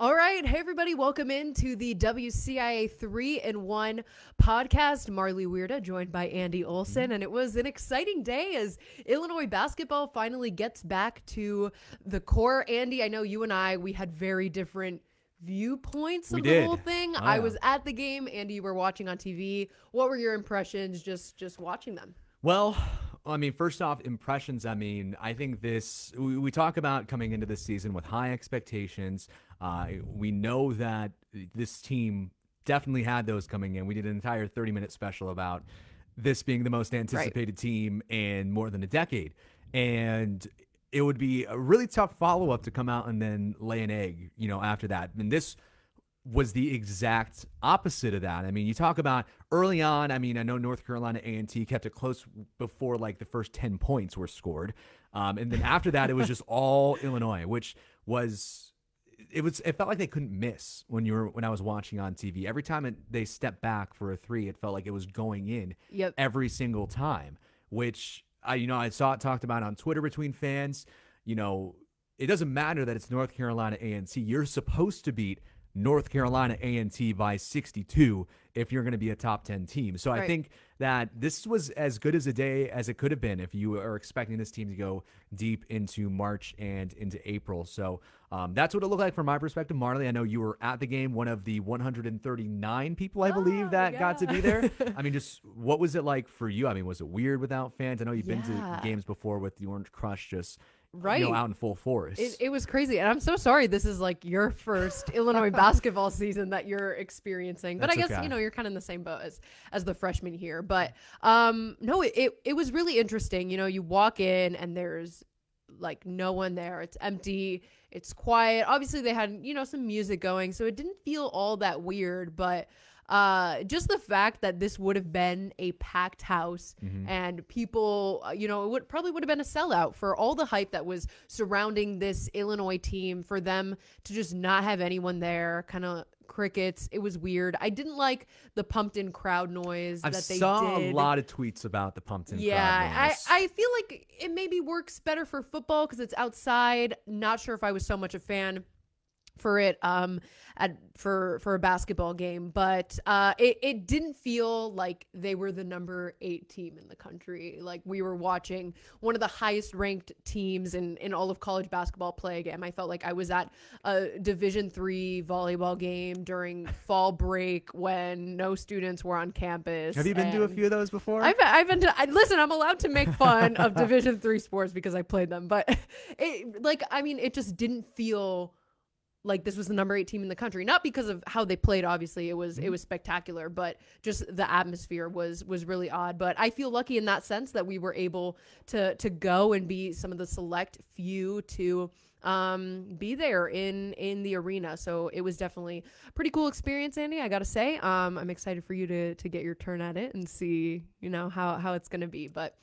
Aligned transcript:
All 0.00 0.14
right. 0.14 0.46
Hey, 0.46 0.56
everybody. 0.56 0.94
Welcome 0.94 1.30
into 1.30 1.76
the 1.76 1.94
WCIA 1.94 2.90
3 2.90 3.42
in 3.42 3.60
1 3.64 4.02
podcast. 4.42 5.10
Marley 5.10 5.44
Weirda, 5.44 5.82
joined 5.82 6.10
by 6.10 6.28
Andy 6.28 6.64
Olson. 6.64 7.02
Mm-hmm. 7.02 7.12
And 7.12 7.22
it 7.22 7.30
was 7.30 7.56
an 7.56 7.66
exciting 7.66 8.22
day 8.22 8.56
as 8.56 8.78
Illinois 9.04 9.46
basketball 9.46 10.06
finally 10.06 10.50
gets 10.50 10.82
back 10.82 11.22
to 11.26 11.70
the 12.06 12.18
core. 12.18 12.64
Andy, 12.66 13.04
I 13.04 13.08
know 13.08 13.24
you 13.24 13.42
and 13.42 13.52
I, 13.52 13.76
we 13.76 13.92
had 13.92 14.10
very 14.10 14.48
different 14.48 15.02
viewpoints 15.42 16.30
of 16.30 16.36
We 16.36 16.40
the 16.40 16.48
did. 16.48 16.64
whole 16.64 16.76
thing. 16.76 17.14
Oh, 17.16 17.20
I 17.20 17.38
was 17.38 17.58
at 17.62 17.84
the 17.84 17.92
game. 17.92 18.26
Andy, 18.32 18.54
you 18.54 18.62
were 18.62 18.72
watching 18.72 19.06
on 19.06 19.18
TV. 19.18 19.68
What 19.92 20.08
were 20.08 20.16
your 20.16 20.32
impressions 20.32 21.02
just 21.02 21.36
just 21.36 21.58
watching 21.58 21.94
them? 21.94 22.14
Well, 22.40 22.74
I 23.26 23.36
mean, 23.36 23.52
first 23.52 23.82
off, 23.82 24.00
impressions. 24.00 24.64
I 24.64 24.74
mean, 24.74 25.16
I 25.20 25.34
think 25.34 25.60
this, 25.60 26.12
we, 26.16 26.38
we 26.38 26.50
talk 26.50 26.76
about 26.76 27.06
coming 27.06 27.32
into 27.32 27.46
this 27.46 27.60
season 27.60 27.92
with 27.92 28.04
high 28.04 28.32
expectations. 28.32 29.28
Uh, 29.60 29.88
we 30.04 30.30
know 30.30 30.72
that 30.74 31.12
this 31.54 31.80
team 31.82 32.30
definitely 32.64 33.02
had 33.02 33.26
those 33.26 33.46
coming 33.46 33.74
in. 33.74 33.86
We 33.86 33.94
did 33.94 34.04
an 34.04 34.12
entire 34.12 34.46
30 34.46 34.72
minute 34.72 34.92
special 34.92 35.30
about 35.30 35.64
this 36.16 36.42
being 36.42 36.64
the 36.64 36.70
most 36.70 36.94
anticipated 36.94 37.56
team 37.56 38.02
in 38.08 38.52
more 38.52 38.70
than 38.70 38.82
a 38.82 38.86
decade. 38.86 39.34
And 39.72 40.46
it 40.92 41.02
would 41.02 41.18
be 41.18 41.44
a 41.44 41.56
really 41.56 41.86
tough 41.86 42.16
follow 42.16 42.50
up 42.50 42.62
to 42.62 42.70
come 42.70 42.88
out 42.88 43.06
and 43.06 43.20
then 43.20 43.54
lay 43.58 43.82
an 43.82 43.90
egg, 43.90 44.30
you 44.36 44.48
know, 44.48 44.62
after 44.62 44.88
that. 44.88 45.10
And 45.18 45.30
this 45.30 45.56
was 46.30 46.52
the 46.52 46.74
exact 46.74 47.46
opposite 47.62 48.14
of 48.14 48.22
that. 48.22 48.44
I 48.44 48.50
mean, 48.50 48.66
you 48.66 48.74
talk 48.74 48.98
about 48.98 49.26
early 49.50 49.82
on. 49.82 50.10
I 50.10 50.18
mean, 50.18 50.38
I 50.38 50.42
know 50.42 50.58
North 50.58 50.86
Carolina 50.86 51.20
A 51.24 51.36
and 51.36 51.48
T 51.48 51.64
kept 51.64 51.86
it 51.86 51.90
close 51.90 52.24
before 52.58 52.96
like 52.98 53.18
the 53.18 53.24
first 53.24 53.52
ten 53.52 53.78
points 53.78 54.16
were 54.16 54.26
scored, 54.28 54.74
um, 55.12 55.38
and 55.38 55.50
then 55.50 55.62
after 55.62 55.90
that, 55.92 56.10
it 56.10 56.14
was 56.14 56.28
just 56.28 56.42
all 56.46 56.96
Illinois, 57.02 57.46
which 57.46 57.74
was 58.06 58.72
it 59.30 59.42
was 59.42 59.60
it 59.60 59.76
felt 59.76 59.88
like 59.88 59.98
they 59.98 60.06
couldn't 60.06 60.32
miss 60.32 60.84
when 60.88 61.04
you 61.04 61.12
were 61.12 61.28
when 61.28 61.44
I 61.44 61.50
was 61.50 61.62
watching 61.62 61.98
on 62.00 62.14
TV. 62.14 62.44
Every 62.46 62.62
time 62.62 62.84
it, 62.86 62.94
they 63.10 63.24
stepped 63.24 63.60
back 63.60 63.94
for 63.94 64.12
a 64.12 64.16
three, 64.16 64.48
it 64.48 64.56
felt 64.56 64.72
like 64.72 64.86
it 64.86 64.92
was 64.92 65.06
going 65.06 65.48
in 65.48 65.74
Yep. 65.90 66.14
every 66.18 66.48
single 66.48 66.86
time. 66.86 67.38
Which 67.70 68.24
I 68.42 68.54
you 68.56 68.66
know 68.66 68.76
I 68.76 68.88
saw 68.88 69.12
it 69.12 69.20
talked 69.20 69.44
about 69.44 69.62
on 69.62 69.74
Twitter 69.76 70.00
between 70.02 70.32
fans. 70.32 70.86
You 71.24 71.34
know, 71.36 71.76
it 72.18 72.26
doesn't 72.26 72.52
matter 72.52 72.84
that 72.84 72.96
it's 72.96 73.10
North 73.10 73.34
Carolina 73.34 73.76
A 73.80 73.92
and 73.92 74.08
T. 74.08 74.20
You're 74.20 74.46
supposed 74.46 75.04
to 75.04 75.12
beat 75.12 75.40
North 75.74 76.10
Carolina 76.10 76.56
A 76.60 76.78
and 76.78 76.92
T 76.92 77.12
by 77.12 77.36
62 77.36 78.26
if 78.54 78.72
you're 78.72 78.82
going 78.82 78.92
to 78.92 78.98
be 78.98 79.10
a 79.10 79.16
top 79.16 79.44
10 79.44 79.66
team. 79.66 79.96
So 79.96 80.10
I 80.10 80.26
think 80.26 80.50
that 80.78 81.10
this 81.14 81.46
was 81.46 81.70
as 81.70 81.98
good 81.98 82.14
as 82.14 82.26
a 82.26 82.32
day 82.32 82.68
as 82.68 82.88
it 82.88 82.94
could 82.94 83.12
have 83.12 83.20
been 83.20 83.38
if 83.38 83.54
you 83.54 83.78
are 83.78 83.94
expecting 83.94 84.38
this 84.38 84.50
team 84.50 84.68
to 84.70 84.74
go 84.74 85.04
deep 85.34 85.64
into 85.68 86.10
March 86.10 86.54
and 86.58 86.92
into 86.94 87.20
April. 87.30 87.64
So 87.64 88.00
um, 88.32 88.54
that's 88.54 88.74
what 88.74 88.82
it 88.82 88.86
looked 88.88 89.00
like 89.00 89.14
from 89.14 89.26
my 89.26 89.38
perspective. 89.38 89.76
Marley, 89.76 90.08
I 90.08 90.10
know 90.10 90.24
you 90.24 90.40
were 90.40 90.58
at 90.60 90.80
the 90.80 90.86
game, 90.86 91.12
one 91.14 91.28
of 91.28 91.44
the 91.44 91.60
139 91.60 92.96
people, 92.96 93.22
I 93.22 93.30
believe, 93.30 93.66
Oh, 93.66 93.70
that 93.70 93.98
got 93.98 94.18
to 94.18 94.26
be 94.26 94.40
there. 94.40 94.70
I 94.96 95.02
mean, 95.02 95.12
just 95.12 95.44
what 95.44 95.78
was 95.78 95.94
it 95.94 96.04
like 96.04 96.28
for 96.28 96.48
you? 96.48 96.66
I 96.66 96.74
mean, 96.74 96.86
was 96.86 97.00
it 97.00 97.08
weird 97.08 97.40
without 97.40 97.74
fans? 97.74 98.00
I 98.00 98.04
know 98.04 98.12
you've 98.12 98.26
been 98.26 98.42
to 98.42 98.80
games 98.82 99.04
before 99.04 99.38
with 99.38 99.56
the 99.56 99.66
Orange 99.66 99.92
Crush 99.92 100.28
just 100.28 100.58
Right. 100.92 101.20
you 101.20 101.28
know, 101.28 101.34
out 101.34 101.46
in 101.46 101.54
full 101.54 101.76
force. 101.76 102.18
It, 102.18 102.36
it 102.40 102.48
was 102.48 102.66
crazy. 102.66 102.98
And 102.98 103.08
I'm 103.08 103.20
so 103.20 103.36
sorry 103.36 103.68
this 103.68 103.84
is 103.84 104.00
like 104.00 104.24
your 104.24 104.50
first 104.50 105.08
Illinois 105.14 105.50
basketball 105.50 106.10
season 106.10 106.50
that 106.50 106.66
you're 106.66 106.94
experiencing. 106.94 107.78
But 107.78 107.90
That's 107.90 107.98
I 107.98 108.00
guess, 108.00 108.10
okay. 108.10 108.22
you 108.24 108.28
know, 108.28 108.38
you're 108.38 108.50
kind 108.50 108.66
of 108.66 108.72
in 108.72 108.74
the 108.74 108.80
same 108.80 109.04
boat 109.04 109.20
as, 109.22 109.40
as 109.70 109.84
the 109.84 109.94
freshman 109.94 110.34
here. 110.34 110.62
But 110.62 110.94
um 111.22 111.76
no, 111.80 112.02
it, 112.02 112.12
it, 112.16 112.38
it 112.44 112.52
was 112.54 112.72
really 112.72 112.98
interesting. 112.98 113.50
You 113.50 113.56
know, 113.56 113.66
you 113.66 113.82
walk 113.82 114.18
in 114.18 114.56
and 114.56 114.76
there's 114.76 115.22
like 115.78 116.04
no 116.06 116.32
one 116.32 116.56
there. 116.56 116.82
It's 116.82 116.96
empty. 117.00 117.62
It's 117.92 118.12
quiet. 118.12 118.66
Obviously 118.66 119.00
they 119.00 119.14
had, 119.14 119.38
you 119.42 119.54
know, 119.54 119.64
some 119.64 119.86
music 119.86 120.20
going, 120.20 120.52
so 120.52 120.64
it 120.64 120.76
didn't 120.76 120.96
feel 121.04 121.26
all 121.26 121.56
that 121.58 121.82
weird, 121.82 122.34
but 122.34 122.68
uh 123.10 123.62
just 123.64 123.88
the 123.88 123.98
fact 123.98 124.40
that 124.40 124.58
this 124.60 124.78
would 124.78 124.96
have 124.96 125.12
been 125.12 125.52
a 125.58 125.72
packed 125.72 126.22
house 126.22 126.74
Mm-hmm. 126.82 127.08
and 127.08 127.46
people 127.48 128.22
uh, 128.26 128.30
you 128.30 128.48
know 128.48 128.64
it 128.64 128.68
would 128.68 128.88
probably 128.88 129.10
would 129.10 129.22
have 129.22 129.28
been 129.28 129.40
a 129.40 129.44
sellout 129.44 129.94
for 129.94 130.16
all 130.16 130.34
the 130.34 130.44
hype 130.46 130.70
that 130.70 130.86
was 130.86 131.06
surrounding 131.26 131.98
this 131.98 132.28
Illinois 132.32 132.78
team 132.78 133.22
for 133.22 133.40
them 133.40 133.76
to 134.04 134.12
just 134.14 134.32
not 134.34 134.64
have 134.64 134.80
anyone 134.80 135.18
there 135.20 135.64
kind 135.68 135.84
of 135.84 136.04
crickets 136.28 136.88
it 136.92 137.00
was 137.00 137.18
weird 137.18 137.56
i 137.60 137.68
didn't 137.68 137.96
like 137.96 138.28
the 138.54 138.62
pumped 138.62 138.96
in 138.96 139.10
crowd 139.10 139.50
noise 139.50 140.00
I 140.04 140.10
that 140.10 140.24
they 140.28 140.38
saw 140.38 140.78
did 140.78 140.92
a 140.92 140.96
lot 140.96 141.18
of 141.18 141.26
tweets 141.26 141.64
about 141.64 141.96
the 141.96 142.00
Pumpkin 142.00 142.36
crowd 142.38 142.44
yeah, 142.44 143.10
I. 143.28 143.42
I 143.42 143.46
feel 143.48 143.68
like 143.80 144.06
it 144.16 144.30
maybe 144.30 144.60
works 144.60 145.00
better 145.00 145.24
for 145.24 145.42
football 145.42 145.86
because 145.86 145.98
it's 145.98 146.14
outside. 146.16 146.94
Not 147.06 147.40
sure 147.40 147.54
if 147.56 147.64
I 147.64 147.72
was 147.72 147.84
so 147.84 147.96
much 147.96 148.14
a 148.14 148.20
fan 148.20 148.62
for 149.40 149.58
it 149.58 149.78
um 149.82 150.20
at 150.56 150.76
for 150.96 151.38
for 151.42 151.54
a 151.54 151.58
basketball 151.58 152.12
game 152.12 152.50
but 152.50 152.98
uh 153.06 153.32
it, 153.38 153.56
it 153.62 153.86
didn't 153.86 154.14
feel 154.14 154.72
like 154.74 155.06
they 155.14 155.34
were 155.34 155.52
the 155.52 155.64
number 155.64 156.14
eight 156.20 156.48
team 156.48 156.76
in 156.78 156.86
the 156.88 156.96
country 156.96 157.58
like 157.60 157.80
we 157.84 158.02
were 158.02 158.16
watching 158.16 158.74
one 159.00 159.14
of 159.14 159.20
the 159.20 159.26
highest 159.26 159.74
ranked 159.74 160.12
teams 160.24 160.74
in 160.74 160.96
in 160.98 161.14
all 161.14 161.30
of 161.30 161.40
college 161.40 161.70
basketball 161.70 162.12
play 162.12 162.38
again 162.38 162.62
i 162.62 162.70
felt 162.70 162.88
like 162.88 163.04
i 163.04 163.12
was 163.12 163.30
at 163.30 163.50
a 163.84 164.18
division 164.20 164.68
three 164.68 165.22
volleyball 165.22 165.78
game 165.78 166.22
during 166.24 166.66
fall 166.86 167.12
break 167.12 167.70
when 167.72 168.36
no 168.36 168.54
students 168.54 169.02
were 169.04 169.16
on 169.16 169.30
campus 169.32 169.96
Have 169.96 170.06
you 170.06 170.14
been 170.14 170.32
to 170.32 170.42
a 170.42 170.48
few 170.48 170.64
of 170.64 170.70
those 170.70 170.90
before? 170.90 171.22
I've, 171.22 171.36
I've 171.42 171.68
been 171.68 171.80
to, 171.80 171.94
I, 171.98 172.04
listen, 172.06 172.38
I'm 172.38 172.50
allowed 172.50 172.78
to 172.80 172.88
make 172.88 173.12
fun 173.14 173.56
of 173.56 173.74
Division 173.80 174.18
three 174.18 174.38
sports 174.38 174.72
because 174.72 174.94
I 174.94 175.02
played 175.02 175.30
them, 175.30 175.48
but 175.48 175.68
it, 176.18 176.62
like, 176.62 176.82
I 176.90 177.02
mean, 177.02 177.18
it 177.18 177.34
just 177.34 177.56
didn't 177.56 177.86
feel 177.94 178.54
like 179.24 179.44
this 179.44 179.56
was 179.56 179.68
the 179.68 179.74
number 179.74 179.96
eight 179.96 180.08
team 180.08 180.22
in 180.22 180.28
the 180.28 180.36
country. 180.36 180.64
Not 180.64 180.82
because 180.82 181.08
of 181.08 181.22
how 181.26 181.44
they 181.44 181.56
played, 181.56 181.84
obviously, 181.84 182.30
it 182.30 182.34
was, 182.34 182.58
it 182.58 182.70
was 182.70 182.80
spectacular, 182.80 183.48
but 183.48 183.76
just 184.02 184.24
the 184.34 184.50
atmosphere 184.50 185.08
was, 185.08 185.44
was 185.44 185.64
really 185.64 185.90
odd. 185.90 186.18
But 186.18 186.36
I 186.38 186.50
feel 186.50 186.70
lucky 186.70 186.96
in 186.96 187.04
that 187.06 187.24
sense 187.24 187.52
that 187.52 187.66
we 187.66 187.78
were 187.78 187.94
able 187.94 188.38
to, 188.68 188.94
to 188.96 189.10
go 189.10 189.52
and 189.52 189.68
be 189.68 189.92
some 189.92 190.12
of 190.12 190.18
the 190.18 190.26
select 190.26 190.78
few 190.94 191.42
to, 191.42 191.90
um 192.22 192.84
be 192.98 193.14
there 193.14 193.48
in 193.48 193.94
in 193.94 194.22
the 194.22 194.36
arena. 194.36 194.76
So 194.76 195.08
it 195.08 195.22
was 195.22 195.38
definitely 195.38 195.82
a 196.06 196.12
pretty 196.12 196.30
cool 196.30 196.48
experience 196.48 196.98
andy 196.98 197.18
i 197.18 197.28
gotta 197.28 197.46
say. 197.46 197.78
Um 197.78 198.18
i'm 198.18 198.28
excited 198.28 198.62
for 198.62 198.74
you 198.74 198.86
to 198.86 199.14
to 199.14 199.28
get 199.30 199.42
your 199.42 199.54
turn 199.54 199.80
at 199.80 199.96
it 199.96 200.14
and 200.14 200.28
see 200.28 200.84
you 201.00 201.08
know 201.08 201.30
how 201.30 201.56
how 201.56 201.72
it's 201.72 201.88
gonna 201.88 202.06
be. 202.06 202.28
But 202.28 202.56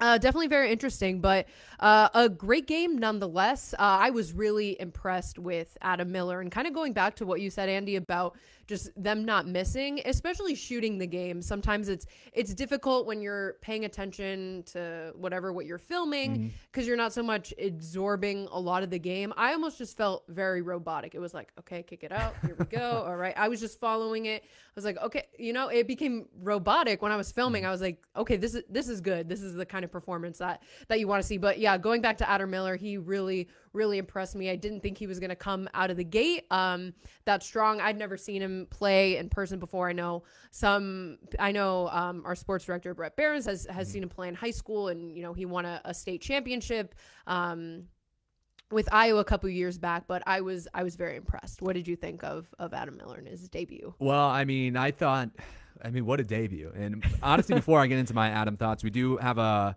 uh, 0.00 0.18
definitely 0.18 0.48
very 0.48 0.70
interesting, 0.70 1.20
but 1.20 1.46
uh, 1.80 2.08
a 2.14 2.28
great 2.28 2.66
game 2.66 2.98
nonetheless. 2.98 3.74
Uh, 3.74 3.76
I 3.78 4.10
was 4.10 4.32
really 4.32 4.78
impressed 4.80 5.38
with 5.38 5.76
Adam 5.80 6.12
Miller 6.12 6.40
and 6.40 6.50
kind 6.52 6.66
of 6.66 6.74
going 6.74 6.92
back 6.92 7.16
to 7.16 7.26
what 7.26 7.40
you 7.40 7.50
said, 7.50 7.68
Andy, 7.68 7.96
about 7.96 8.36
just 8.66 8.90
them 9.00 9.24
not 9.24 9.46
missing, 9.46 10.00
especially 10.04 10.54
shooting 10.54 10.98
the 10.98 11.06
game. 11.06 11.40
Sometimes 11.40 11.88
it's 11.88 12.06
it's 12.32 12.52
difficult 12.52 13.06
when 13.06 13.20
you're 13.20 13.56
paying 13.60 13.84
attention 13.84 14.64
to 14.66 15.12
whatever 15.16 15.52
what 15.52 15.66
you're 15.66 15.78
filming 15.78 16.32
mm-hmm. 16.32 16.48
because 16.70 16.86
you're 16.86 16.96
not 16.96 17.12
so 17.12 17.22
much 17.22 17.54
absorbing 17.62 18.48
a 18.50 18.58
lot 18.58 18.82
of 18.82 18.90
the 18.90 18.98
game. 18.98 19.32
I 19.36 19.52
almost 19.52 19.78
just 19.78 19.96
felt 19.96 20.24
very 20.28 20.62
robotic. 20.62 21.14
It 21.14 21.20
was 21.20 21.34
like, 21.34 21.52
okay, 21.58 21.82
kick 21.82 22.02
it 22.02 22.12
out, 22.12 22.34
here 22.44 22.56
we 22.58 22.64
go. 22.66 23.04
All 23.06 23.16
right, 23.16 23.34
I 23.36 23.48
was 23.48 23.60
just 23.60 23.78
following 23.78 24.26
it. 24.26 24.42
I 24.44 24.72
was 24.74 24.84
like, 24.84 24.98
okay, 24.98 25.24
you 25.38 25.52
know, 25.52 25.68
it 25.68 25.86
became 25.86 26.26
robotic 26.42 27.02
when 27.02 27.12
I 27.12 27.16
was 27.16 27.30
filming. 27.30 27.62
Mm-hmm. 27.62 27.68
I 27.68 27.72
was 27.72 27.80
like, 27.80 28.02
okay, 28.16 28.36
this 28.36 28.54
is 28.54 28.64
this 28.68 28.88
is 28.88 29.00
good. 29.00 29.28
This 29.28 29.42
is 29.42 29.54
the 29.54 29.66
kind 29.66 29.84
of 29.84 29.92
performance 29.92 30.38
that 30.38 30.62
that 30.88 30.98
you 30.98 31.06
want 31.06 31.22
to 31.22 31.26
see. 31.26 31.38
But 31.38 31.58
yeah, 31.58 31.78
going 31.78 32.02
back 32.02 32.18
to 32.18 32.28
Adam 32.28 32.50
Miller, 32.50 32.76
he 32.76 32.98
really 32.98 33.48
really 33.76 33.98
impressed 33.98 34.34
me. 34.34 34.50
I 34.50 34.56
didn't 34.56 34.80
think 34.80 34.98
he 34.98 35.06
was 35.06 35.20
going 35.20 35.30
to 35.30 35.36
come 35.36 35.68
out 35.74 35.90
of 35.90 35.96
the 35.96 36.04
gate 36.04 36.46
um 36.50 36.92
that 37.26 37.42
strong. 37.42 37.80
I'd 37.80 37.98
never 37.98 38.16
seen 38.16 38.42
him 38.42 38.66
play 38.70 39.18
in 39.18 39.28
person 39.28 39.60
before. 39.60 39.88
I 39.88 39.92
know 39.92 40.24
some 40.50 41.18
I 41.38 41.52
know 41.52 41.88
um 41.90 42.22
our 42.24 42.34
sports 42.34 42.64
director 42.64 42.94
Brett 42.94 43.16
Barons 43.16 43.46
has 43.46 43.66
has 43.70 43.88
seen 43.88 44.02
him 44.02 44.08
play 44.08 44.28
in 44.28 44.34
high 44.34 44.50
school 44.50 44.88
and 44.88 45.16
you 45.16 45.22
know, 45.22 45.32
he 45.32 45.44
won 45.44 45.64
a, 45.64 45.80
a 45.84 45.94
state 45.94 46.22
championship 46.22 46.94
um 47.26 47.84
with 48.70 48.86
Ayo 48.86 49.20
a 49.20 49.24
couple 49.24 49.48
years 49.48 49.78
back, 49.78 50.04
but 50.08 50.22
I 50.26 50.40
was 50.40 50.66
I 50.74 50.82
was 50.82 50.96
very 50.96 51.16
impressed. 51.16 51.62
What 51.62 51.74
did 51.74 51.86
you 51.86 51.96
think 51.96 52.24
of 52.24 52.46
of 52.58 52.74
Adam 52.74 52.96
Miller 52.96 53.18
in 53.18 53.26
his 53.26 53.48
debut? 53.48 53.94
Well, 53.98 54.28
I 54.28 54.44
mean, 54.44 54.76
I 54.76 54.90
thought, 54.90 55.30
I 55.82 55.90
mean, 55.90 56.04
what 56.04 56.20
a 56.20 56.24
debut. 56.24 56.72
And 56.74 57.04
honestly, 57.22 57.54
before 57.54 57.80
I 57.80 57.86
get 57.86 57.98
into 57.98 58.14
my 58.14 58.28
Adam 58.30 58.56
thoughts, 58.56 58.82
we 58.82 58.90
do 58.90 59.18
have 59.18 59.38
a 59.38 59.76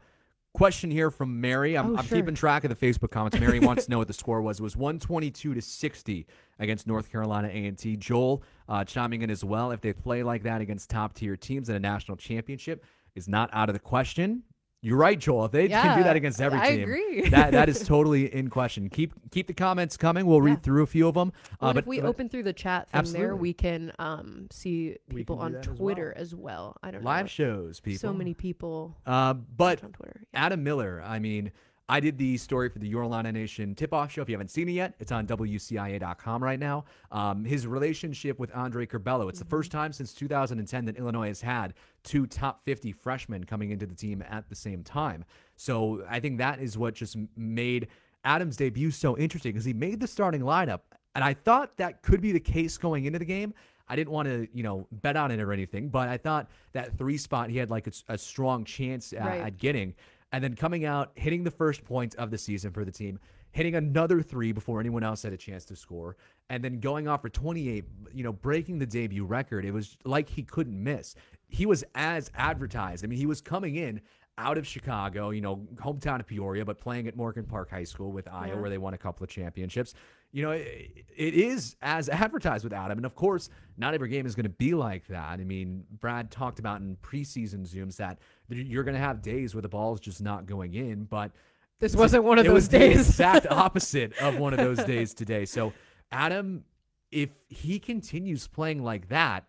question 0.59 0.91
here 0.91 1.09
from 1.09 1.39
Mary. 1.39 1.77
I'm, 1.77 1.95
Oh, 1.95 1.97
I'm 1.97 2.05
sure. 2.05 2.17
keeping 2.17 2.35
track 2.35 2.65
of 2.65 2.69
the 2.69 2.75
Facebook 2.75 3.11
comments. 3.11 3.39
Mary 3.39 3.59
wants 3.69 3.85
to 3.85 3.91
know 3.91 3.97
what 3.97 4.07
the 4.07 4.13
score 4.13 4.41
was. 4.41 4.59
It 4.59 4.63
was 4.63 4.75
122 4.75 5.53
to 5.53 5.61
60 5.61 6.27
against 6.59 6.85
North 6.85 7.09
Carolina 7.09 7.47
A&T. 7.47 7.95
Joel 7.95 8.43
uh, 8.67 8.83
chiming 8.83 9.21
in 9.21 9.29
as 9.29 9.41
well. 9.41 9.71
If 9.71 9.79
they 9.79 9.93
play 9.93 10.21
like 10.21 10.43
that 10.43 10.59
against 10.59 10.89
top 10.89 11.13
tier 11.13 11.37
teams 11.37 11.69
in 11.69 11.75
a 11.77 11.79
national 11.79 12.17
championship, 12.17 12.83
is 13.15 13.29
not 13.29 13.49
out 13.53 13.69
of 13.69 13.73
the 13.73 13.79
question. 13.79 14.43
You're 14.81 14.97
right, 14.97 15.19
Joel. 15.19 15.45
If 15.45 15.51
they 15.51 15.67
can 15.67 15.97
do 15.97 16.03
that 16.05 16.15
against 16.15 16.39
every 16.39 16.57
I 16.59 16.69
team, 16.71 16.81
agree. 16.83 17.29
that 17.29 17.51
that 17.51 17.67
is 17.67 17.79
totally 17.85 18.33
in 18.33 18.49
question. 18.49 18.89
Keep 18.89 19.13
keep 19.29 19.47
the 19.47 19.53
comments 19.53 19.97
coming. 19.97 20.25
We'll 20.25 20.41
read 20.41 20.63
through 20.63 20.83
a 20.83 20.87
few 20.87 21.07
of 21.07 21.15
them. 21.15 21.33
Well, 21.59 21.71
Uh, 21.71 21.73
but 21.73 21.83
if 21.83 21.87
we 21.87 21.99
but 21.99 22.07
open 22.07 22.29
through 22.29 22.43
the 22.43 22.53
chat 22.53 22.89
from 22.89 23.05
there, 23.11 23.35
we 23.35 23.51
can 23.51 23.91
um, 23.99 24.47
see 24.51 24.95
people 25.13 25.35
can 25.37 25.45
on 25.47 25.51
that 25.53 25.67
as 25.67 25.77
Twitter 25.77 26.13
well. 26.15 26.21
as 26.21 26.35
well. 26.35 26.77
I 26.81 26.91
don't 26.91 27.03
know. 27.03 27.09
live 27.09 27.25
know. 27.25 27.27
shows, 27.27 27.79
people. 27.81 27.99
So 27.99 28.13
many 28.13 28.33
people 28.33 28.95
Uh, 29.05 29.33
but 29.33 29.83
on 29.83 29.91
Twitter. 29.91 30.21
Yeah. 30.33 30.45
Adam 30.45 30.63
Miller, 30.63 31.03
I 31.05 31.19
mean, 31.19 31.51
I 31.89 31.99
did 31.99 32.19
the 32.19 32.37
story 32.37 32.69
for 32.69 32.77
the 32.77 32.87
Your 32.87 33.01
Illini 33.01 33.31
Nation 33.31 33.73
tip 33.73 33.93
off 33.95 34.11
show. 34.11 34.21
If 34.21 34.29
you 34.29 34.35
haven't 34.35 34.51
seen 34.51 34.69
it 34.69 34.73
yet, 34.73 34.93
it's 34.99 35.11
on 35.11 35.25
WCIA.com 35.25 36.43
right 36.43 36.59
now. 36.59 36.85
Um, 37.11 37.43
his 37.43 37.65
relationship 37.65 38.37
with 38.37 38.55
Andre 38.55 38.85
Curbelo. 38.85 39.27
It's 39.27 39.39
the 39.39 39.45
first 39.45 39.71
time 39.71 39.91
since 39.91 40.13
2010 40.13 40.85
that 40.85 40.97
Illinois 40.97 41.27
has 41.27 41.41
had 41.41 41.73
two 42.03 42.27
top 42.27 42.63
50 42.63 42.91
freshmen 42.91 43.43
coming 43.43 43.71
into 43.71 43.87
the 43.87 43.95
team 43.95 44.23
at 44.29 44.47
the 44.49 44.55
same 44.55 44.83
time. 44.83 45.25
So 45.55 46.03
I 46.07 46.19
think 46.19 46.37
that 46.37 46.59
is 46.59 46.77
what 46.77 46.93
just 46.93 47.17
made 47.35 47.87
Adams' 48.23 48.55
debut 48.55 48.91
so 48.91 49.17
interesting 49.17 49.53
because 49.53 49.65
he 49.65 49.73
made 49.73 49.99
the 49.99 50.07
starting 50.07 50.41
lineup. 50.41 50.81
And 51.15 51.23
I 51.23 51.33
thought 51.33 51.75
that 51.77 52.03
could 52.03 52.21
be 52.21 52.31
the 52.31 52.39
case 52.39 52.77
going 52.77 53.05
into 53.05 53.17
the 53.17 53.25
game. 53.25 53.53
I 53.87 53.95
didn't 53.95 54.11
want 54.11 54.27
to, 54.27 54.47
you 54.53 54.61
know, 54.61 54.87
bet 54.91 55.17
on 55.17 55.31
it 55.31 55.39
or 55.39 55.51
anything, 55.51 55.89
but 55.89 56.07
I 56.07 56.17
thought 56.17 56.47
that 56.73 56.95
three 56.99 57.17
spot 57.17 57.49
he 57.49 57.57
had 57.57 57.71
like 57.71 57.87
a, 57.87 57.91
a 58.09 58.17
strong 58.19 58.63
chance 58.63 59.11
at, 59.13 59.25
Right. 59.25 59.41
at 59.41 59.57
getting. 59.57 59.95
And 60.31 60.43
then 60.43 60.55
coming 60.55 60.85
out, 60.85 61.11
hitting 61.15 61.43
the 61.43 61.51
first 61.51 61.83
point 61.83 62.15
of 62.15 62.29
the 62.29 62.37
season 62.37 62.71
for 62.71 62.85
the 62.85 62.91
team, 62.91 63.19
hitting 63.51 63.75
another 63.75 64.21
three 64.21 64.51
before 64.51 64.79
anyone 64.79 65.03
else 65.03 65.23
had 65.23 65.33
a 65.33 65.37
chance 65.37 65.65
to 65.65 65.75
score, 65.75 66.17
and 66.49 66.63
then 66.63 66.79
going 66.79 67.07
off 67.07 67.21
for 67.21 67.29
28, 67.29 67.83
you 68.13 68.23
know, 68.23 68.33
breaking 68.33 68.77
the 68.77 68.85
debut 68.85 69.25
record. 69.25 69.65
It 69.65 69.73
was 69.73 69.97
like 70.05 70.29
he 70.29 70.43
couldn't 70.43 70.81
miss. 70.81 71.15
He 71.47 71.65
was 71.65 71.83
as 71.95 72.29
advertised. 72.35 73.03
I 73.03 73.07
mean, 73.07 73.17
he 73.17 73.25
was 73.25 73.41
coming 73.41 73.75
in 73.75 74.01
out 74.39 74.57
of 74.57 74.65
Chicago, 74.65 75.31
you 75.31 75.41
know, 75.41 75.57
hometown 75.75 76.19
of 76.19 76.25
Peoria, 76.27 76.63
but 76.65 76.79
playing 76.79 77.07
at 77.07 77.15
Morgan 77.15 77.43
Park 77.45 77.69
High 77.69 77.83
School 77.83 78.11
with 78.11 78.25
Ayo, 78.25 78.47
Yeah. 78.47 78.55
where 78.55 78.69
they 78.69 78.77
won 78.77 78.93
a 78.93 78.97
couple 78.97 79.23
of 79.23 79.29
championships. 79.29 79.93
You 80.31 80.43
know, 80.43 80.51
it, 80.51 81.05
it 81.15 81.33
is 81.33 81.75
as 81.81 82.07
advertised 82.07 82.63
with 82.63 82.71
Adam. 82.73 82.97
And 82.99 83.05
of 83.05 83.15
course, 83.15 83.49
not 83.77 83.93
every 83.93 84.09
game 84.09 84.25
is 84.25 84.35
going 84.35 84.43
to 84.45 84.49
be 84.49 84.73
like 84.73 85.07
that. 85.07 85.39
I 85.39 85.43
mean, 85.43 85.83
Brad 85.99 86.31
talked 86.31 86.59
about 86.59 86.79
in 86.81 86.95
preseason 87.01 87.67
Zooms 87.67 87.97
that 87.97 88.19
you're 88.47 88.83
going 88.83 88.95
to 88.95 89.01
have 89.01 89.21
days 89.21 89.53
where 89.55 89.61
the 89.61 89.69
ball's 89.69 89.99
just 89.99 90.21
not 90.21 90.45
going 90.45 90.73
in, 90.75 91.03
but 91.05 91.31
This 91.79 91.95
wasn't 91.95 92.23
one 92.23 92.39
of 92.39 92.45
it 92.45 92.47
those 92.49 92.53
was 92.55 92.67
days. 92.69 92.93
the 92.95 92.99
exact 92.99 93.47
opposite 93.51 94.17
of 94.21 94.37
one 94.37 94.53
of 94.53 94.59
those 94.59 94.83
days 94.85 95.13
today. 95.13 95.45
So, 95.45 95.73
Adam, 96.11 96.63
if 97.11 97.29
he 97.47 97.79
continues 97.79 98.47
playing 98.47 98.83
like 98.83 99.09
that, 99.09 99.45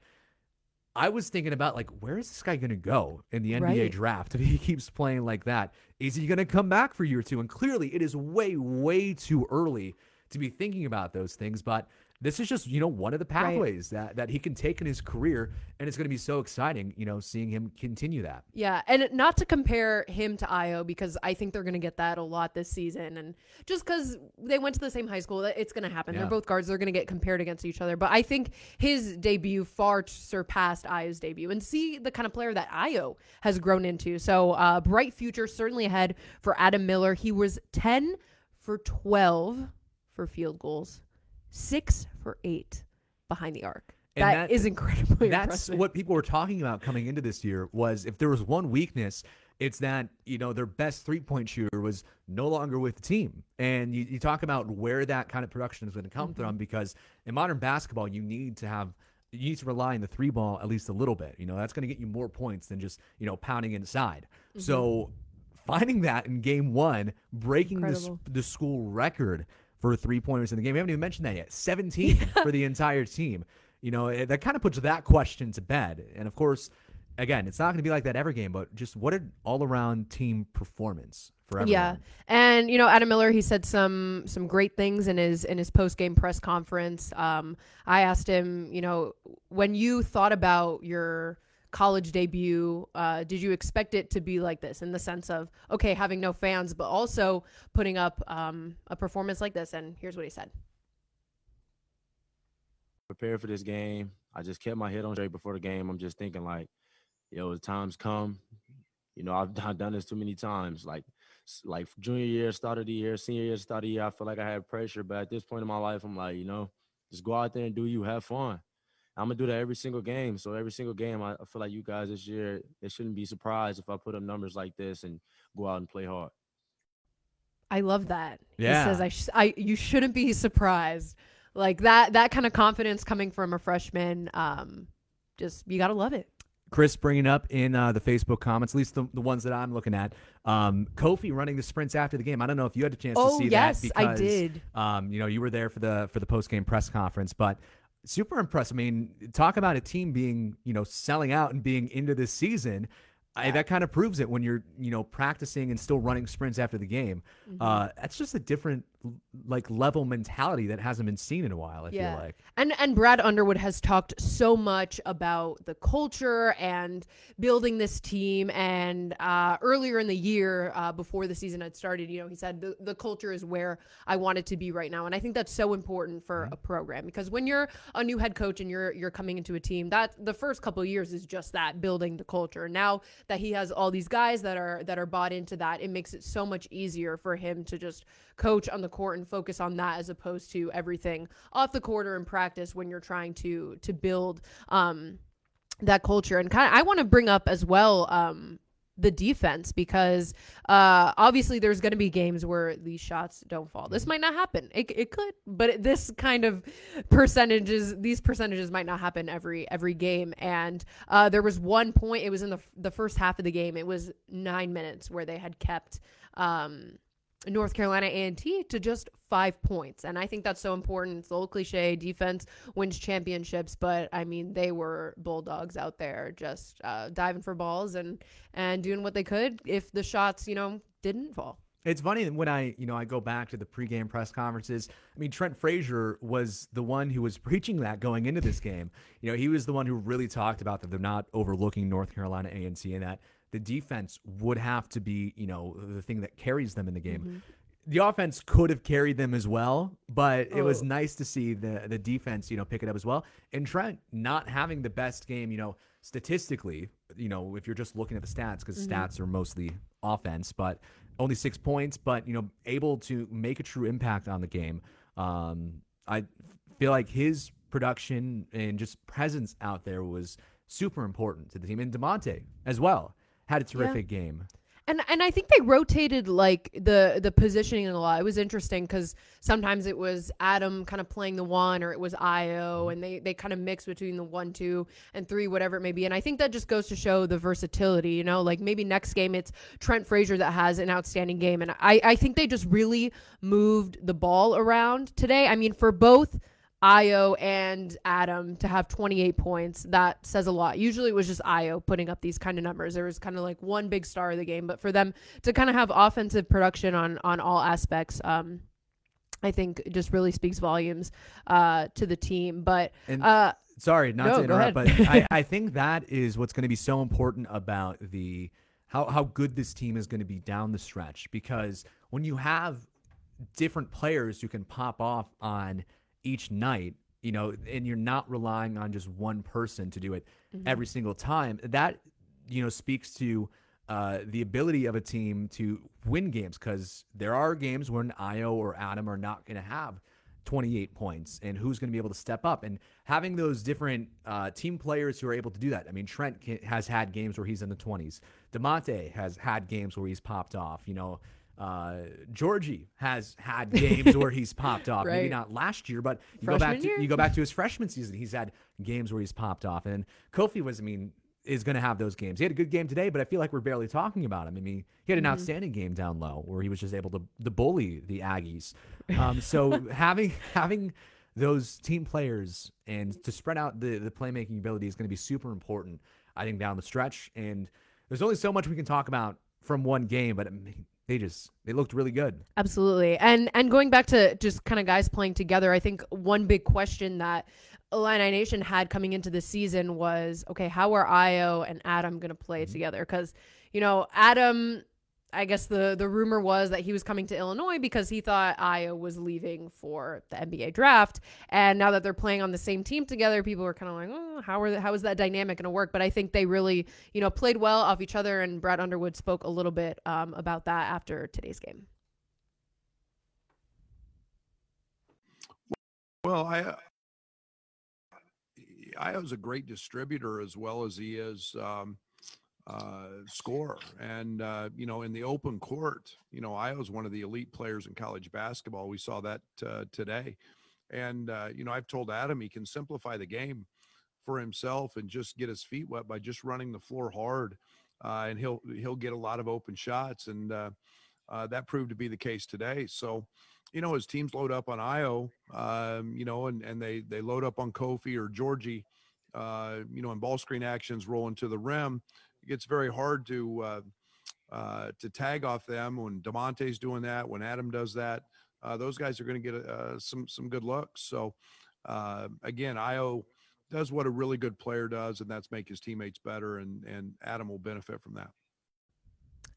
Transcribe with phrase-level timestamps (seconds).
[1.00, 3.62] I was thinking about like where is this guy going to go in the NBA
[3.62, 3.90] Right.
[3.90, 5.72] draft if he keeps playing like that?
[5.98, 7.40] Is he going to come back for year two?
[7.40, 9.96] And clearly, it is way, way too early
[10.28, 11.62] to be thinking about those things.
[11.62, 11.88] But
[12.22, 14.86] this is just you know one of the pathways that that he can take in
[14.86, 18.44] his career, and it's going to be so exciting, you know, seeing him continue that.
[18.52, 21.96] Yeah, and not to compare him to Ayo because I think they're going to get
[21.96, 23.34] that a lot this season, and
[23.66, 26.14] just because they went to the same high school, that- it's going to happen.
[26.14, 26.20] Yeah.
[26.20, 27.96] They're both guards; they're going to get compared against each other.
[27.96, 32.52] But I think his debut far surpassed Ayo's debut, and see the kind of player
[32.54, 34.18] that Ayo has grown into.
[34.18, 37.14] So, uh, bright future certainly ahead for Adam Miller.
[37.14, 38.16] He was ten
[38.52, 39.66] for twelve
[40.14, 41.00] for field goals,
[41.50, 42.84] six for eight
[43.28, 43.94] behind the arc.
[44.16, 45.78] That that- is incredibly That's impressive.
[45.78, 49.22] what people were talking about coming into this year was if there was one weakness,
[49.60, 53.42] it's that, you know, their best three point shooter was no longer with the team.
[53.58, 56.42] And you, you talk about where that kind of production is going to come mm-hmm.
[56.42, 56.94] from because
[57.26, 58.92] in modern basketball, you need to have
[59.32, 61.36] you need to rely on the three ball at least a little bit.
[61.38, 64.26] You know, that's going to get you more points than just, you know, pounding inside.
[64.50, 64.60] Mm-hmm.
[64.60, 65.10] So
[65.66, 69.46] finding that in game one, breaking the, the school record
[69.80, 70.74] for three pointers in the game.
[70.74, 71.52] We haven't even mentioned that yet.
[71.52, 73.44] 17 for the entire team.
[73.80, 76.04] You know, it, that kind of puts that question to bed.
[76.14, 76.70] And of course,
[77.18, 79.62] again, it's not going to be like that every game, but just what an all
[79.62, 81.72] around team performance for everyone.
[81.72, 81.96] Yeah,
[82.28, 85.70] and you know Adam Miller, he said some some great things in his in his
[85.70, 87.12] post game press conference.
[87.16, 87.56] Um,
[87.86, 89.12] I asked him, you know,
[89.48, 91.38] when you thought about your
[91.70, 95.50] college debut, uh, did you expect it to be like this in the sense of
[95.70, 99.72] okay, having no fans, but also putting up um, a performance like this?
[99.72, 100.50] And here's what he said.
[103.06, 104.12] prepared for this game.
[104.34, 105.90] I just kept my head on straight before the game.
[105.90, 106.68] I'm just thinking like,
[107.30, 108.38] yo, the times come.
[109.16, 110.84] You know, I've, I've done this too many times.
[110.84, 111.04] Like,
[111.64, 114.04] like junior year, start of the year, senior year, start of the year.
[114.04, 116.36] I feel like I had pressure, but at this point in my life, I'm like,
[116.36, 116.70] you know,
[117.10, 118.60] just go out there and do you, have fun.
[119.20, 120.38] I'm gonna do that every single game.
[120.38, 123.24] So every single game, I, I feel like you guys this year, it shouldn't be
[123.24, 125.20] surprised if I put up numbers like this and
[125.56, 126.30] go out and play hard.
[127.70, 128.40] I love that.
[128.58, 128.84] Yeah.
[128.84, 131.16] He says I, sh- I you shouldn't be surprised.
[131.54, 134.30] Like that that kind of confidence coming from a freshman.
[134.34, 134.86] Um,
[135.38, 136.28] just you gotta love it.
[136.70, 139.74] Chris bringing up in uh, the Facebook comments, at least the, the ones that I'm
[139.74, 140.12] looking at.
[140.44, 142.40] Um, Kofi running the sprints after the game.
[142.40, 143.92] I don't know if you had a chance Oh, to see yes, that.
[143.96, 144.62] I did.
[144.76, 147.58] Um, you know, you were there for the for the post game press conference, but
[148.04, 148.72] super impressed.
[148.72, 152.32] I mean, talk about a team being you know selling out and being into this
[152.32, 152.88] season.
[153.36, 156.58] I, that kind of proves it when you're you know practicing and still running sprints
[156.58, 157.22] after the game.
[157.48, 157.62] Mm-hmm.
[157.62, 158.84] Uh, that's just a different
[159.46, 161.86] like level mentality that hasn't been seen in a while.
[161.86, 162.14] I Yeah.
[162.14, 162.36] feel like.
[162.56, 167.06] And and Brad Underwood has talked so much about the culture and
[167.38, 168.50] building this team.
[168.50, 172.34] And uh, earlier in the year, uh, before the season had started, you know, he
[172.34, 175.06] said the, the culture is where I want it to be right now.
[175.06, 178.34] And I think that's so important for a program because when you're a new head
[178.34, 181.24] coach and you're you're coming into a team, that the first couple of years is
[181.26, 182.68] just that building the culture.
[182.68, 185.88] Now that he has all these guys that are that are bought into that, it
[185.88, 188.04] makes it so much easier for him to just
[188.36, 192.06] coach on the court and focus on that as opposed to everything off the court
[192.06, 195.18] or in practice when you're trying to to build um
[195.82, 198.58] that culture and kind of I want to bring up as well um
[198.98, 200.34] the defense because
[200.68, 203.88] uh obviously there's going to be games where these shots don't fall.
[203.88, 204.68] This might not happen.
[204.74, 206.62] It, it could, but this kind of
[207.08, 212.24] percentages these percentages might not happen every every game and uh there was one point
[212.24, 213.76] it was in the the first half of the game.
[213.76, 216.00] It was 9 minutes where they had kept
[216.34, 216.98] um
[217.46, 220.04] North Carolina A&T to just five points.
[220.04, 221.18] And I think that's so important.
[221.18, 226.32] It's the old cliche defense wins championships, but I mean, they were bulldogs out there
[226.36, 228.22] just uh, diving for balls and,
[228.54, 231.58] and doing what they could if the shots, you know, didn't fall.
[231.82, 234.88] It's funny when I, you know, I go back to the pregame press conferences.
[235.16, 238.90] I mean, Trent Frazier was the one who was preaching that going into this game.
[239.22, 242.14] You know, he was the one who really talked about that they're not overlooking North
[242.14, 243.20] Carolina A&T and that
[243.52, 247.00] the defense would have to be, you know, the thing that carries them in the
[247.00, 247.20] game.
[247.20, 247.38] Mm-hmm.
[247.86, 250.64] The offense could have carried them as well, but it oh.
[250.64, 253.24] was nice to see the the defense, you know, pick it up as well.
[253.52, 257.96] And Trent not having the best game, you know, statistically, you know, if you're just
[257.96, 258.92] looking at the stats, because mm-hmm.
[258.92, 260.78] stats are mostly offense, but
[261.18, 264.82] only six points, but you know, able to make a true impact on the game.
[265.16, 266.24] Um, I
[266.78, 271.80] feel like his production and just presence out there was super important to the team,
[271.80, 273.14] and Da'Monte as well
[273.50, 274.18] had a terrific yeah.
[274.18, 274.46] game.
[274.86, 278.18] And and I think they rotated like the the positioning a lot.
[278.20, 282.00] It was interesting because sometimes it was Adam kind of playing the one, or it
[282.00, 282.88] was Ayo, mm-hmm.
[282.90, 285.92] and they they kind of mix between the one, two, and three, whatever it may
[285.92, 286.06] be.
[286.06, 288.10] And I think that just goes to show the versatility.
[288.10, 291.70] You know, like maybe next game it's Trent Frazier that has an outstanding game, and
[291.78, 295.46] I I think they just really moved the ball around today.
[295.46, 296.36] I mean, for both
[296.82, 299.82] Ayo and Adam to have 28 points.
[299.88, 300.78] That says a lot.
[300.78, 302.94] Usually it was just Ayo putting up these kind of numbers.
[302.94, 305.52] There was kind of like one big star of the game, but for them to
[305.52, 308.60] kind of have offensive production on on all aspects, um,
[309.42, 311.12] I think just really speaks volumes
[311.46, 312.62] uh, to the team.
[312.62, 316.54] But and, uh, sorry, not no, to interrupt, but I, I think that is what's
[316.54, 318.50] going to be so important about the
[318.86, 322.36] how how good this team is going to be down the stretch because when you
[322.36, 322.86] have
[323.56, 325.84] different players who can pop off on
[326.22, 330.26] each night, you know, and you're not relying on just one person to do it
[330.54, 330.66] mm-hmm.
[330.66, 331.58] every single time.
[331.62, 331.98] That,
[332.48, 333.48] you know, speaks to
[333.88, 338.52] uh, the ability of a team to win games because there are games when Ayo
[338.52, 340.00] or Adam are not going to have
[340.44, 344.08] 28 points and who's going to be able to step up and having those different
[344.26, 345.86] uh, team players who are able to do that.
[345.88, 348.20] I mean, Trent has had games where he's in the 20s.
[348.52, 350.82] Da'Monte has had games where he's popped off.
[350.86, 351.20] You know,
[351.60, 351.96] uh,
[352.32, 355.04] Giorgi has had games where he's popped off.
[355.04, 355.16] right.
[355.16, 357.00] Maybe not last year, but you freshman go back to year?
[357.00, 358.16] you go back to his freshman season.
[358.16, 358.52] He's had
[358.82, 359.84] games where he's popped off.
[359.84, 361.12] And Kofi was, I mean,
[361.44, 362.38] is going to have those games.
[362.38, 364.56] He had a good game today, but I feel like we're barely talking about him.
[364.56, 365.32] I mean, he had an mm-hmm.
[365.34, 368.72] outstanding game down low where he was just able to, to bully the Aggies.
[369.18, 370.94] Um, so having having
[371.36, 375.16] those team players and to spread out the the playmaking ability is going to be
[375.16, 376.00] super important.
[376.36, 377.68] I think down the stretch, and
[378.08, 381.18] there's only so much we can talk about from one game, but I mean, they
[381.18, 382.44] just they looked really good.
[382.56, 383.18] Absolutely.
[383.18, 386.62] And and going back to just kind of guys playing together, I think one big
[386.62, 387.48] question that
[387.92, 392.28] Illini Nation had coming into the season was, okay, how are Ayo and Adam going
[392.28, 392.72] to play mm-hmm.
[392.72, 393.00] together?
[393.00, 393.34] Because
[393.72, 394.84] you know, Adam
[395.32, 398.58] I guess the the rumor was that he was coming to Illinois because he thought
[398.58, 401.20] Ayo was leaving for the NBA draft.
[401.48, 404.08] And now that they're playing on the same team together, people are kind of like,
[404.12, 405.92] oh, how are the, how is that dynamic going to work?
[405.92, 408.40] But I think they really, you know, played well off each other.
[408.42, 411.86] And Brad Underwood spoke a little bit um, about that after today's game.
[416.24, 416.74] Well, I
[418.98, 421.54] Ayo's a great distributor as well as he is.
[421.60, 421.96] Um,
[422.70, 423.78] uh, score.
[423.98, 427.52] And, uh, you know, in the open court, you know, Ayo's one of the elite
[427.52, 428.88] players in college basketball.
[428.88, 430.36] We saw that uh, today.
[430.90, 433.66] And, uh, you know, I've told Adam he can simplify the game
[434.24, 437.56] for himself and just get his feet wet by just running the floor hard.
[438.02, 440.70] Uh, and he'll he'll get a lot of open shots, and uh,
[441.48, 442.86] that proved to be the case today.
[442.88, 443.26] So,
[443.74, 447.20] you know, as teams load up on Ayo, um, you know, and, and they they
[447.20, 448.84] load up on Kofi or Giorgi,
[449.94, 452.00] you know, in ball screen actions rolling to the rim,
[452.42, 453.80] it gets very hard to uh,
[454.52, 458.22] uh, to tag off them when Da'Monte's doing that, when Adam does that.
[458.62, 461.02] Uh, those guys are going to get uh, some some good looks.
[461.02, 461.34] So
[461.86, 463.22] uh, again, Ayo
[463.70, 467.12] does what a really good player does, and that's make his teammates better, and and
[467.24, 468.30] Adam will benefit from that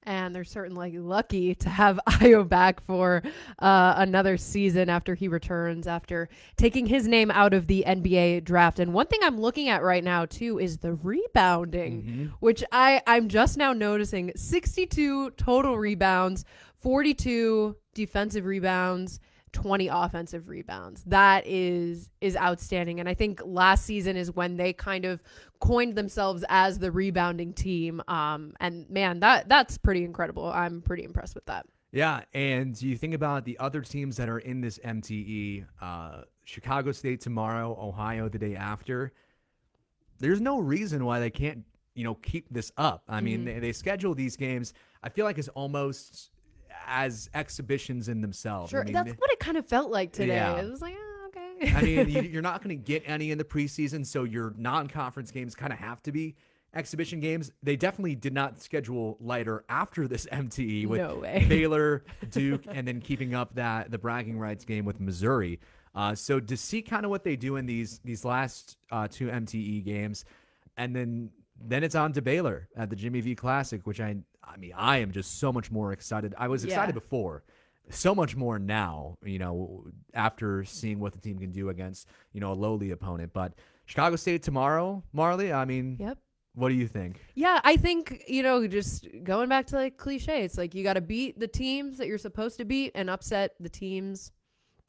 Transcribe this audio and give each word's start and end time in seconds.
and 0.06 0.34
they're 0.36 0.44
certainly 0.44 0.98
lucky 0.98 1.56
to 1.56 1.70
have 1.70 2.00
Ayo 2.08 2.48
back 2.48 2.84
for 2.84 3.24
uh, 3.60 3.94
another 3.98 4.38
season 4.38 4.90
after 4.90 5.16
he 5.16 5.28
returns 5.28 5.88
after 5.88 6.30
taking 6.58 6.86
his 6.86 7.08
name 7.08 7.32
out 7.32 7.54
of 7.54 7.68
the 7.68 7.84
NBA 7.88 8.44
draft. 8.44 8.80
And 8.80 8.94
one 8.94 9.08
thing 9.08 9.20
I'm 9.24 9.40
looking 9.40 9.70
at 9.70 9.84
right 9.84 10.04
now 10.04 10.26
too 10.26 10.60
is 10.60 10.78
the 10.78 10.94
rebounding, 10.94 12.02
mm-hmm. 12.02 12.26
which 12.40 12.64
I 12.72 13.02
I'm 13.08 13.28
just 13.28 13.58
now 13.58 13.74
noticing 13.74 14.32
62 14.36 15.32
total 15.32 15.78
rebounds, 15.78 16.46
42 16.80 17.76
defensive 17.94 18.46
rebounds. 18.46 19.20
20 19.54 19.88
offensive 19.88 20.50
rebounds. 20.50 21.04
That 21.06 21.46
is 21.48 22.10
is 22.22 22.36
outstanding 22.36 23.00
and 23.00 23.08
I 23.08 23.14
think 23.14 23.42
last 23.46 23.86
season 23.86 24.18
is 24.18 24.32
when 24.32 24.58
they 24.58 24.74
kind 24.74 25.06
of 25.06 25.24
coined 25.60 25.96
themselves 25.96 26.44
as 26.50 26.80
the 26.80 26.92
rebounding 26.92 27.54
team 27.54 28.02
um 28.10 28.54
and 28.60 28.90
man 28.90 29.22
that 29.22 29.48
that's 29.48 29.78
pretty 29.78 30.04
incredible. 30.04 30.52
I'm 30.52 30.82
pretty 30.82 31.04
impressed 31.04 31.36
with 31.36 31.46
that. 31.46 31.66
Yeah, 31.94 32.22
and 32.34 32.80
you 32.82 32.98
think 32.98 33.14
about 33.14 33.46
the 33.46 33.58
other 33.60 33.82
teams 33.82 34.18
that 34.18 34.28
are 34.28 34.40
in 34.40 34.62
this 34.62 34.80
MTE, 34.80 35.64
uh, 35.80 36.22
Chicago 36.44 36.92
State 36.92 37.22
tomorrow, 37.22 37.78
Ohio 37.80 38.28
the 38.28 38.40
day 38.40 38.56
after. 38.56 39.14
There's 40.18 40.42
no 40.42 40.58
reason 40.58 41.06
why 41.06 41.20
they 41.20 41.30
can't, 41.30 41.64
you 41.94 42.04
know, 42.04 42.16
keep 42.16 42.52
this 42.52 42.72
up. 42.78 43.04
I 43.08 43.18
mm-hmm. 43.18 43.26
mean, 43.26 43.46
they, 43.46 43.60
they 43.60 43.72
schedule 43.74 44.16
these 44.16 44.36
games. 44.36 44.74
I 45.04 45.10
feel 45.10 45.24
like 45.24 45.38
it's 45.38 45.50
almost 45.50 46.32
as 46.88 47.30
exhibitions 47.34 48.10
in 48.10 48.22
themselves. 48.22 48.72
Sure, 48.72 48.82
I 48.82 48.86
mean, 48.86 48.94
that's 48.94 49.12
what 49.14 49.32
it 49.32 49.40
kind 49.40 49.58
of 49.58 49.66
felt 49.66 49.92
like 49.92 50.12
today. 50.12 50.36
Yeah. 50.36 50.58
It 50.58 50.70
was 50.70 50.82
like, 50.82 50.96
oh, 50.98 51.28
okay. 51.28 51.74
I 51.74 51.82
mean, 51.82 52.10
you're 52.32 52.42
not 52.42 52.64
going 52.64 52.78
to 52.78 52.84
get 52.84 53.04
any 53.06 53.32
in 53.32 53.38
the 53.38 53.44
preseason, 53.44 54.06
so 54.06 54.24
your 54.24 54.54
non-conference 54.58 55.32
games 55.32 55.56
kind 55.56 55.74
of 55.74 55.80
have 55.80 56.02
to 56.04 56.12
be 56.12 56.36
exhibition 56.76 57.20
games. 57.20 57.52
They 57.62 57.76
definitely 57.76 58.16
did 58.16 58.34
not 58.34 58.62
schedule 58.62 59.18
lighter 59.20 59.64
after 59.70 60.08
this 60.08 60.26
MTE 60.32 60.88
with 60.88 61.00
No. 61.00 61.22
Baylor, 61.48 62.04
Duke, 62.32 62.64
and 62.68 62.88
then 62.88 63.00
keeping 63.00 63.34
up 63.34 63.56
that 63.56 63.92
the 63.92 63.98
bragging 63.98 64.40
rights 64.40 64.66
game 64.66 64.86
with 64.86 65.00
Missouri. 65.00 65.60
Uh, 65.96 66.16
so 66.16 66.40
to 66.40 66.58
see 66.58 66.82
kind 66.82 67.06
of 67.06 67.12
what 67.12 67.24
they 67.24 67.36
do 67.36 67.56
in 67.58 67.66
these 67.66 68.00
these 68.04 68.26
last 68.26 68.78
uh, 68.92 69.08
two 69.10 69.28
MTE 69.28 69.86
games, 69.86 70.26
and 70.78 70.96
then 70.96 71.30
then 71.62 71.84
it's 71.84 71.96
on 71.96 72.14
to 72.14 72.22
Baylor 72.22 72.68
at 72.76 72.90
the 72.90 72.96
Jimmy 72.96 73.22
V 73.22 73.36
Classic, 73.36 73.86
which 73.86 74.02
I 74.02 74.16
I 74.48 74.58
mean 74.58 74.74
I 74.76 74.98
am 75.00 75.12
just 75.12 75.40
so 75.40 75.52
much 75.52 75.72
more 75.72 75.92
excited. 75.94 76.34
I 76.38 76.48
was 76.48 76.64
excited 76.64 76.94
Yeah. 76.96 77.00
before, 77.00 77.44
so 77.90 78.14
much 78.16 78.36
more 78.36 78.60
now. 78.60 79.18
You 79.24 79.40
know, 79.40 79.86
after 80.14 80.64
seeing 80.66 81.00
what 81.00 81.14
the 81.14 81.20
team 81.20 81.40
can 81.40 81.52
do 81.52 81.70
against 81.70 82.08
you 82.34 82.40
know 82.42 82.52
a 82.52 82.56
lowly 82.56 82.92
opponent, 82.92 83.32
but 83.34 83.54
Chicago 83.86 84.16
State 84.16 84.44
tomorrow, 84.44 85.04
Marley. 85.14 85.52
I 85.52 85.66
mean, 85.66 85.98
Yep. 86.00 86.18
what 86.56 86.70
do 86.70 86.76
you 86.76 86.88
think? 86.88 87.20
Yeah, 87.36 87.60
I 87.64 87.76
think, 87.76 88.24
you 88.28 88.42
know, 88.44 88.66
just 88.68 89.08
going 89.24 89.50
back 89.50 89.68
to 89.68 89.76
like 89.76 89.98
cliche, 89.98 90.44
it's 90.44 90.58
like 90.58 90.74
you 90.74 90.84
got 90.84 90.94
to 90.94 91.02
beat 91.02 91.38
the 91.40 91.48
teams 91.50 91.98
that 91.98 92.08
you're 92.08 92.18
supposed 92.18 92.58
to 92.58 92.66
beat 92.66 92.92
and 92.96 93.10
upset 93.10 93.56
the 93.60 93.68
teams 93.70 94.32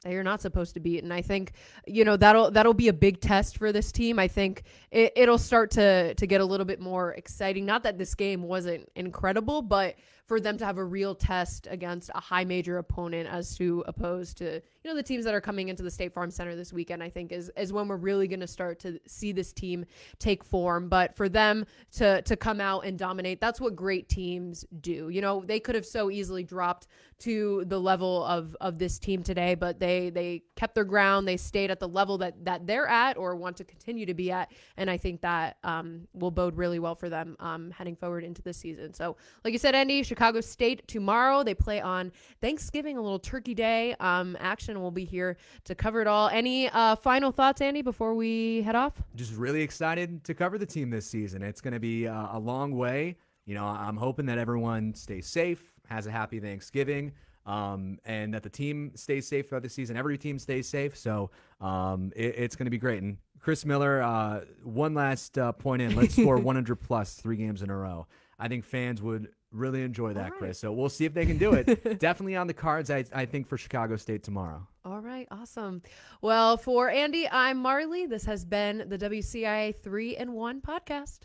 you're 0.07 0.23
not 0.23 0.41
supposed 0.41 0.73
to 0.75 0.79
beat. 0.79 1.03
And 1.03 1.13
I 1.13 1.21
think, 1.21 1.53
you 1.87 2.05
know, 2.05 2.17
that'll 2.17 2.51
that'll 2.51 2.73
be 2.73 2.89
a 2.89 2.93
big 2.93 3.21
test 3.21 3.57
for 3.57 3.71
this 3.71 3.91
team. 3.91 4.19
I 4.19 4.27
think 4.27 4.63
it, 4.91 5.13
it'll 5.15 5.37
start 5.37 5.71
to 5.71 6.13
to 6.13 6.27
get 6.27 6.41
a 6.41 6.45
little 6.45 6.65
bit 6.65 6.79
more 6.79 7.13
exciting. 7.13 7.65
Not 7.65 7.83
that 7.83 7.97
this 7.97 8.13
game 8.15 8.43
wasn't 8.43 8.89
incredible, 8.95 9.61
but 9.61 9.95
for 10.27 10.39
them 10.39 10.57
to 10.57 10.65
have 10.65 10.77
a 10.77 10.83
real 10.83 11.13
test 11.13 11.67
against 11.69 12.09
a 12.15 12.19
high 12.19 12.43
major 12.43 12.77
opponent 12.77 13.29
as 13.29 13.55
to 13.57 13.83
opposed 13.87 14.37
to 14.37 14.55
you 14.55 14.91
know 14.91 14.95
the 14.95 15.03
teams 15.03 15.25
that 15.25 15.33
are 15.33 15.41
coming 15.41 15.69
into 15.69 15.83
the 15.83 15.91
State 15.91 16.13
Farm 16.13 16.31
Center 16.31 16.55
this 16.55 16.73
weekend 16.73 17.03
I 17.03 17.09
think 17.09 17.31
is 17.31 17.51
is 17.57 17.71
when 17.71 17.87
we're 17.87 17.97
really 17.97 18.27
going 18.27 18.39
to 18.39 18.47
start 18.47 18.79
to 18.79 18.99
see 19.07 19.31
this 19.31 19.53
team 19.53 19.85
take 20.19 20.43
form. 20.43 20.89
But 20.89 21.15
for 21.15 21.29
them 21.29 21.65
to 21.93 22.21
to 22.23 22.35
come 22.35 22.59
out 22.59 22.85
and 22.85 22.97
dominate 22.97 23.39
that's 23.39 23.61
what 23.61 23.75
great 23.75 24.09
teams 24.09 24.65
do. 24.81 25.09
You 25.09 25.21
know 25.21 25.43
they 25.45 25.59
could 25.59 25.75
have 25.75 25.85
so 25.85 26.09
easily 26.09 26.43
dropped 26.43 26.87
to 27.19 27.63
the 27.67 27.79
level 27.79 28.25
of 28.25 28.55
of 28.61 28.77
this 28.77 28.99
team 28.99 29.23
today 29.23 29.55
but 29.55 29.79
they 29.79 30.09
they 30.09 30.43
kept 30.55 30.75
their 30.75 30.83
ground. 30.83 31.27
They 31.27 31.37
stayed 31.37 31.69
at 31.69 31.79
the 31.79 31.87
level 31.87 32.17
that 32.19 32.43
that 32.45 32.65
they're 32.65 32.87
at 32.87 33.17
or 33.17 33.35
want 33.35 33.57
to 33.57 33.63
continue 33.63 34.05
to 34.05 34.13
be 34.13 34.31
at. 34.31 34.51
And 34.77 34.89
I 34.89 34.97
think 34.97 35.21
that 35.21 35.57
um, 35.63 36.07
will 36.13 36.31
bode 36.31 36.55
really 36.55 36.79
well 36.79 36.95
for 36.95 37.09
them 37.09 37.35
um, 37.39 37.71
heading 37.71 37.95
forward 37.95 38.23
into 38.23 38.41
the 38.41 38.53
season. 38.53 38.93
So 38.93 39.17
like 39.43 39.53
you 39.53 39.59
said 39.59 39.75
Andy 39.75 40.03
Chicago 40.15 40.39
State 40.39 40.87
tomorrow 40.87 41.43
they 41.43 41.53
play 41.53 41.81
on 41.81 42.11
Thanksgiving 42.39 42.97
a 42.97 43.01
little 43.01 43.19
turkey 43.19 43.53
day 43.53 43.95
um, 43.99 44.37
action 44.39 44.81
will 44.81 44.91
be 44.91 45.03
here 45.03 45.35
to 45.65 45.75
cover 45.75 46.01
it 46.01 46.07
all 46.07 46.29
any 46.29 46.69
uh, 46.69 46.95
final 46.95 47.31
thoughts 47.31 47.59
Andy 47.59 47.81
before 47.81 48.15
we 48.15 48.61
head 48.61 48.75
off 48.75 49.01
just 49.15 49.33
really 49.35 49.61
excited 49.61 50.23
to 50.23 50.33
cover 50.33 50.57
the 50.57 50.65
team 50.65 50.89
this 50.89 51.05
season. 51.05 51.41
It's 51.41 51.61
going 51.61 51.73
to 51.73 51.79
be 51.79 52.07
uh, 52.07 52.37
a 52.37 52.39
long 52.39 52.75
way. 52.75 53.17
You 53.45 53.55
know, 53.55 53.65
I'm 53.65 53.97
hoping 53.97 54.25
that 54.27 54.37
everyone 54.37 54.93
stays 54.93 55.27
safe, 55.27 55.73
has 55.87 56.07
a 56.07 56.11
happy 56.11 56.39
Thanksgiving, 56.39 57.11
um, 57.45 57.99
and 58.05 58.33
that 58.33 58.43
the 58.43 58.49
team 58.49 58.91
stays 58.95 59.27
safe 59.27 59.49
throughout 59.49 59.63
the 59.63 59.69
season. 59.69 59.97
Every 59.97 60.17
team 60.17 60.39
stays 60.39 60.67
safe. 60.67 60.97
So 60.97 61.29
um, 61.61 62.11
it, 62.15 62.35
it's 62.37 62.55
going 62.55 62.65
to 62.65 62.71
be 62.71 62.77
great. 62.77 63.03
And 63.03 63.17
Chris 63.39 63.65
Miller, 63.65 64.01
uh, 64.01 64.41
one 64.63 64.93
last 64.93 65.37
uh, 65.37 65.51
point 65.51 65.81
in. 65.81 65.95
Let's 65.95 66.15
score 66.15 66.37
100 66.39 66.75
plus 66.77 67.13
three 67.13 67.37
games 67.37 67.61
in 67.61 67.69
a 67.69 67.77
row. 67.77 68.07
I 68.39 68.47
think 68.47 68.65
fans 68.65 69.01
would 69.01 69.29
really 69.51 69.81
enjoy 69.83 70.13
that, 70.13 70.31
right. 70.31 70.39
Chris. 70.39 70.59
So 70.59 70.71
we'll 70.71 70.89
see 70.89 71.05
if 71.05 71.13
they 71.13 71.25
can 71.25 71.37
do 71.37 71.53
it. 71.53 71.65
Definitely 71.99 72.35
on 72.35 72.47
the 72.47 72.53
cards, 72.53 72.89
I, 72.89 73.05
I 73.13 73.25
think, 73.25 73.47
for 73.47 73.57
Chicago 73.57 73.95
State 73.95 74.23
tomorrow. 74.23 74.67
All 74.83 74.99
right, 74.99 75.27
awesome. 75.31 75.81
Well, 76.21 76.57
for 76.57 76.89
Andy, 76.89 77.27
I'm 77.29 77.57
Marley. 77.57 78.05
This 78.05 78.25
has 78.25 78.45
been 78.45 78.85
the 78.87 78.97
WCIA 78.97 79.75
3 79.75 80.17
and 80.17 80.33
1 80.33 80.61
podcast. 80.61 81.19